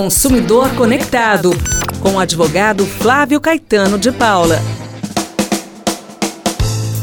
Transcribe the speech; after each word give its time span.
Consumidor 0.00 0.74
Conectado, 0.76 1.50
com 2.00 2.14
o 2.14 2.18
advogado 2.18 2.86
Flávio 2.86 3.38
Caetano 3.38 3.98
de 3.98 4.10
Paula. 4.10 4.58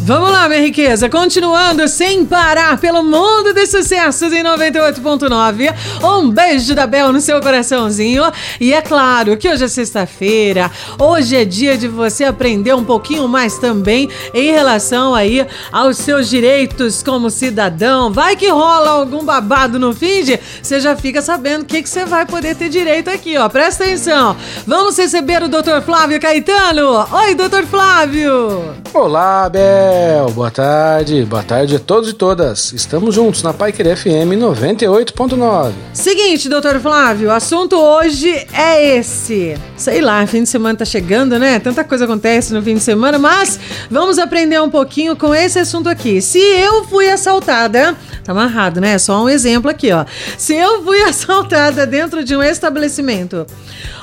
Vamos 0.07 0.31
lá, 0.31 0.47
minha 0.47 0.61
riqueza. 0.61 1.09
Continuando 1.09 1.85
sem 1.85 2.25
parar 2.25 2.79
pelo 2.79 3.03
mundo 3.03 3.53
de 3.53 3.65
sucessos 3.67 4.31
em 4.31 4.41
98.9. 4.41 5.73
Um 6.01 6.29
beijo 6.29 6.73
da 6.73 6.87
Bel 6.87 7.11
no 7.11 7.19
seu 7.19 7.41
coraçãozinho. 7.41 8.23
E 8.57 8.73
é 8.73 8.81
claro 8.81 9.35
que 9.35 9.49
hoje 9.49 9.65
é 9.65 9.67
sexta-feira. 9.67 10.71
Hoje 10.97 11.35
é 11.35 11.43
dia 11.43 11.77
de 11.77 11.89
você 11.89 12.23
aprender 12.23 12.73
um 12.73 12.85
pouquinho 12.85 13.27
mais 13.27 13.57
também 13.57 14.09
em 14.33 14.49
relação 14.49 15.13
aí 15.13 15.45
aos 15.73 15.97
seus 15.97 16.29
direitos 16.29 17.03
como 17.03 17.29
cidadão. 17.29 18.09
Vai 18.09 18.37
que 18.37 18.47
rola 18.47 18.91
algum 18.91 19.25
babado 19.25 19.77
no 19.77 19.93
fim 19.93 20.23
de, 20.23 20.39
você 20.61 20.79
já 20.79 20.95
fica 20.95 21.21
sabendo 21.21 21.63
o 21.63 21.65
que, 21.65 21.83
que 21.83 21.89
você 21.89 22.05
vai 22.05 22.25
poder 22.25 22.55
ter 22.55 22.69
direito 22.69 23.09
aqui, 23.09 23.37
ó. 23.37 23.49
Presta 23.49 23.83
atenção. 23.83 24.37
Vamos 24.65 24.97
receber 24.97 25.43
o 25.43 25.49
Dr. 25.49 25.81
Flávio 25.85 26.17
Caetano. 26.17 27.05
Oi, 27.11 27.35
Dr. 27.35 27.65
Flávio. 27.69 28.73
Olá, 28.93 29.49
Bel. 29.49 29.96
Rafael, 29.97 30.29
boa 30.29 30.51
tarde, 30.51 31.25
boa 31.25 31.41
tarde 31.41 31.75
a 31.75 31.79
todos 31.79 32.11
e 32.11 32.13
todas. 32.13 32.71
Estamos 32.71 33.15
juntos 33.15 33.41
na 33.41 33.51
Paiquer 33.51 33.97
FM 33.97 34.37
98.9. 34.37 35.71
Seguinte, 35.91 36.47
doutor 36.47 36.79
Flávio, 36.79 37.29
o 37.29 37.31
assunto 37.31 37.75
hoje 37.75 38.29
é 38.53 38.95
esse. 38.95 39.57
Sei 39.75 39.99
lá, 39.99 40.25
fim 40.27 40.43
de 40.43 40.49
semana 40.49 40.77
tá 40.77 40.85
chegando, 40.85 41.39
né? 41.39 41.57
Tanta 41.57 41.83
coisa 41.83 42.05
acontece 42.05 42.53
no 42.53 42.61
fim 42.61 42.75
de 42.75 42.79
semana, 42.79 43.17
mas 43.17 43.59
vamos 43.89 44.19
aprender 44.19 44.61
um 44.61 44.69
pouquinho 44.69 45.15
com 45.15 45.33
esse 45.33 45.57
assunto 45.57 45.89
aqui. 45.89 46.21
Se 46.21 46.37
eu 46.37 46.83
fui 46.83 47.09
assaltada, 47.09 47.97
tá 48.23 48.33
amarrado, 48.33 48.79
né? 48.79 48.99
Só 48.99 49.23
um 49.23 49.27
exemplo 49.27 49.71
aqui, 49.71 49.91
ó. 49.91 50.05
Se 50.37 50.53
eu 50.53 50.83
fui 50.83 51.01
assaltada 51.09 51.87
dentro 51.87 52.23
de 52.23 52.35
um 52.35 52.43
estabelecimento, 52.43 53.47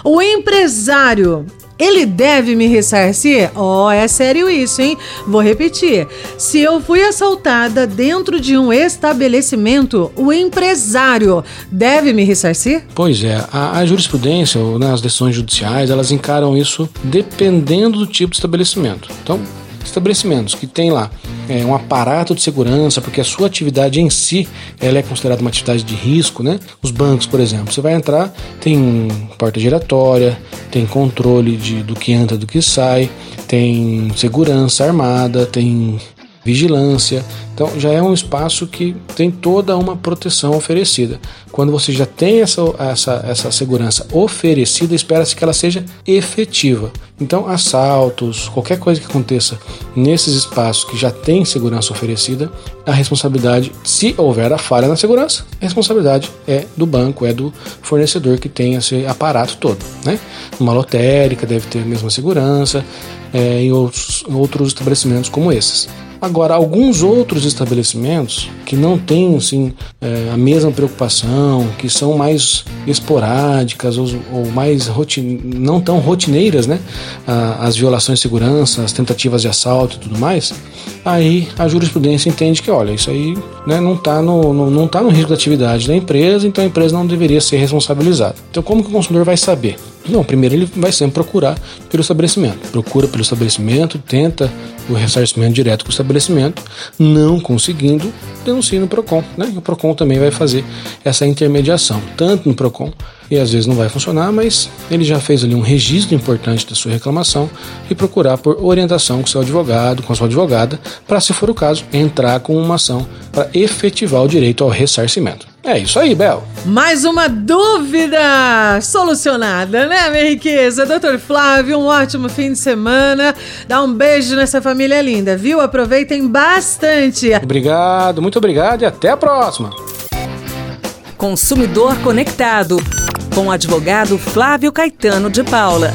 o 0.03 0.21
empresário 0.21 1.47
ele 1.79 2.07
deve 2.07 2.55
me 2.55 2.67
ressarcir? 2.67 3.51
Ó, 3.55 3.87
oh, 3.87 3.91
é 3.91 4.07
sério 4.07 4.49
isso, 4.49 4.81
hein? 4.81 4.97
Vou 5.27 5.41
repetir. 5.41 6.07
Se 6.39 6.61
eu 6.61 6.81
fui 6.81 7.03
assaltada 7.03 7.87
dentro 7.87 8.41
de 8.41 8.57
um 8.57 8.73
estabelecimento, 8.73 10.11
o 10.17 10.33
empresário 10.33 11.45
deve 11.71 12.13
me 12.13 12.25
ressarcir? 12.25 12.85
Pois 12.95 13.23
é, 13.25 13.45
a, 13.53 13.79
a 13.79 13.87
jurisprudência 13.87 14.61
ou 14.61 14.79
né, 14.79 14.93
as 14.93 15.01
decisões 15.01 15.35
judiciais, 15.35 15.91
elas 15.91 16.11
encaram 16.11 16.57
isso 16.57 16.89
dependendo 17.03 17.99
do 17.99 18.07
tipo 18.07 18.31
de 18.31 18.37
estabelecimento. 18.37 19.09
Então, 19.23 19.41
estabelecimentos 19.85 20.55
que 20.55 20.67
tem 20.67 20.91
lá 20.91 21.11
é, 21.49 21.65
um 21.65 21.75
aparato 21.75 22.35
de 22.35 22.43
segurança, 22.43 23.01
porque 23.01 23.21
a 23.21 23.25
sua 23.25 23.47
atividade 23.47 24.01
em 24.01 24.11
si 24.11 24.49
ela 24.81 24.99
é 24.99 25.03
considerada 25.03 25.41
uma 25.41 25.51
atividade 25.51 25.83
de 25.83 25.95
risco, 25.95 26.43
né? 26.43 26.59
Os 26.83 26.91
bancos, 26.91 27.27
por 27.27 27.41
exemplo, 27.41 27.73
você 27.73 27.81
vai 27.81 27.95
entrar, 27.95 28.33
tem 28.61 29.09
porta 29.39 29.61
giratória, 29.61 30.39
tem 30.71 30.87
controle 30.87 31.57
de, 31.57 31.83
do 31.83 31.95
que 31.95 32.13
entra, 32.13 32.37
do 32.37 32.47
que 32.47 32.61
sai, 32.63 33.11
tem 33.47 34.11
segurança 34.17 34.85
armada, 34.85 35.47
tem 35.47 35.99
vigilância. 36.45 37.25
Então 37.55 37.71
já 37.79 37.91
é 37.91 38.03
um 38.03 38.13
espaço 38.13 38.67
que 38.67 38.95
tem 39.17 39.31
toda 39.31 39.77
uma 39.77 39.97
proteção 39.97 40.57
oferecida. 40.57 41.19
Quando 41.51 41.71
você 41.71 41.93
já 41.93 42.05
tem 42.05 42.41
essa, 42.41 42.63
essa, 42.79 43.25
essa 43.29 43.51
segurança 43.53 44.07
oferecida, 44.13 44.95
espera-se 44.95 45.37
que 45.37 45.45
ela 45.45 45.53
seja 45.53 45.85
efetiva. 46.07 46.91
Então, 47.21 47.47
assaltos, 47.47 48.49
qualquer 48.49 48.77
coisa 48.77 49.01
que 49.01 49.07
aconteça 49.07 49.57
nesses 49.95 50.35
espaços 50.35 50.83
que 50.83 50.97
já 50.97 51.13
tem 51.13 51.45
segurança 51.45 51.93
oferecida, 51.93 52.51
a 52.85 52.91
responsabilidade, 52.91 53.71
se 53.85 54.17
houver 54.19 54.53
a 54.53 54.59
falha 54.59 54.89
na 54.89 54.97
segurança, 54.97 55.47
a 55.61 55.65
responsabilidade 55.65 56.29
é 56.47 56.65
do 56.77 56.85
banco, 56.85 57.25
é 57.25 57.33
do 57.33 57.55
fornecedor 57.83 58.39
que 58.39 58.49
tem 58.49 58.75
esse 58.75 59.07
aparato 59.07 59.57
todo. 59.59 59.79
Né? 60.05 60.19
Uma 60.59 60.73
lotérica 60.73 61.47
deve 61.47 61.69
ter 61.69 61.83
a 61.83 61.85
mesma 61.85 62.11
segurança, 62.11 62.85
é, 63.33 63.63
em 63.63 63.71
outros, 63.71 64.25
outros 64.29 64.69
estabelecimentos 64.69 65.31
como 65.31 65.53
esses. 65.53 65.89
Agora, 66.25 66.55
alguns 66.55 67.03
outros 67.03 67.45
estabelecimentos 67.45 68.49
que 68.65 68.75
não 68.75 68.97
têm 68.97 69.37
assim, 69.37 69.75
é, 70.01 70.31
a 70.33 70.39
mesma 70.39 70.71
preocupação, 70.71 71.69
que 71.77 71.87
são 71.87 72.17
mais 72.17 72.65
esporádicas 72.87 73.99
ou, 73.99 74.09
ou 74.33 74.47
mais 74.47 74.91
não 75.55 75.83
tão 75.83 75.99
rotineiras, 75.99 76.67
né? 76.67 76.81
as 77.61 77.77
violações 77.77 78.21
de 78.21 78.23
segurança, 78.23 78.83
as 78.83 78.91
tentativas 78.91 79.43
de 79.43 79.49
assalto 79.49 79.97
e 79.97 79.99
tudo 79.99 80.19
mais, 80.19 80.55
aí 81.05 81.47
a 81.59 81.69
jurisprudência 81.69 82.31
entende 82.31 82.63
que, 82.63 82.71
olha, 82.71 82.93
isso 82.93 83.11
aí 83.11 83.37
né, 83.67 83.79
não 83.79 83.93
está 83.93 84.23
no, 84.23 84.55
no, 84.55 84.71
não 84.71 84.89
tá 84.89 85.03
no 85.03 85.11
risco 85.11 85.29
da 85.29 85.35
atividade 85.35 85.87
da 85.87 85.95
empresa, 85.95 86.49
então 86.49 86.65
a 86.65 86.67
empresa 86.67 86.97
não 86.97 87.07
deveria 87.07 87.41
ser 87.43 87.59
responsabilizada. 87.59 88.37
Então, 88.51 88.63
como 88.63 88.83
que 88.83 88.89
o 88.89 88.93
consumidor 88.93 89.27
vai 89.27 89.37
saber? 89.37 89.77
Não, 90.07 90.23
primeiro 90.23 90.55
ele 90.55 90.71
vai 90.77 90.93
sempre 90.93 91.15
procurar 91.15 91.59
pelo 91.91 92.03
estabelecimento. 92.03 92.69
Procura 92.71 93.09
pelo 93.09 93.23
estabelecimento, 93.23 93.99
tenta 93.99 94.53
o 94.89 94.93
ressarcimento 94.93 95.55
direto 95.55 95.85
com 95.85 95.89
o 95.89 95.93
estabelecimento, 95.93 96.63
não 96.99 97.41
conseguindo, 97.41 98.13
denuncia 98.45 98.79
no 98.79 98.87
PROCON. 98.87 99.25
Né? 99.37 99.51
E 99.55 99.59
o 99.59 99.63
PROCON 99.63 99.95
também 99.95 100.19
vai 100.19 100.31
fazer 100.31 100.63
essa 101.03 101.27
intermediação, 101.27 102.03
tanto 102.17 102.49
no 102.49 102.55
PROCON, 102.55 102.93
e 103.31 103.39
às 103.39 103.53
vezes 103.53 103.67
não 103.67 103.75
vai 103.75 103.89
funcionar, 103.89 104.31
mas 104.31 104.69
ele 104.91 105.05
já 105.05 105.19
fez 105.19 105.43
ali 105.43 105.55
um 105.55 105.61
registro 105.61 106.15
importante 106.15 106.67
da 106.67 106.75
sua 106.75 106.93
reclamação 106.93 107.49
e 107.91 107.95
procurar 107.95 108.37
por 108.37 108.63
orientação 108.63 109.23
com 109.23 109.27
seu 109.27 109.41
advogado, 109.41 110.03
com 110.03 110.13
a 110.13 110.17
sua 110.17 110.27
advogada, 110.27 110.79
para, 111.09 111.21
se 111.21 111.33
for 111.33 111.49
o 111.49 111.55
caso, 111.55 111.85
entrar 111.93 112.39
com 112.41 112.55
uma 112.57 112.75
ação 112.75 113.07
para 113.33 113.49
efetivar 113.55 114.23
o 114.23 114.29
direito 114.29 114.63
ao 114.63 114.71
ressarcimento. 114.71 115.54
É 115.65 115.79
isso 115.79 115.99
aí, 115.99 116.15
Bel. 116.15 116.45
Mais 116.67 117.07
uma 117.07 117.27
dúvida 117.27 118.19
solucionada, 118.83 119.87
né, 119.87 120.11
minha 120.11 120.29
riqueza? 120.29 120.85
Doutor 120.85 121.19
Flávio, 121.19 121.79
um 121.79 121.87
ótimo 121.87 122.29
fim 122.29 122.53
de 122.53 122.59
semana. 122.59 123.35
Dá 123.67 123.83
um 123.83 123.93
beijo 123.93 124.37
nessa 124.37 124.61
família 124.61 125.01
linda, 125.01 125.39
viu? 125.39 125.63
Aproveitem 125.63 126.29
bastante. 126.29 127.33
Obrigado, 127.43 128.21
muito 128.21 128.37
obrigado 128.37 128.83
e 128.83 128.85
até 128.85 129.11
a 129.11 129.17
próxima. 129.17 129.71
Consumidor 131.17 131.97
Conectado, 132.01 132.77
com 133.35 133.47
o 133.47 133.51
advogado 133.51 134.19
Flávio 134.19 134.71
Caetano 134.71 135.31
de 135.31 135.43
Paula. 135.43 135.95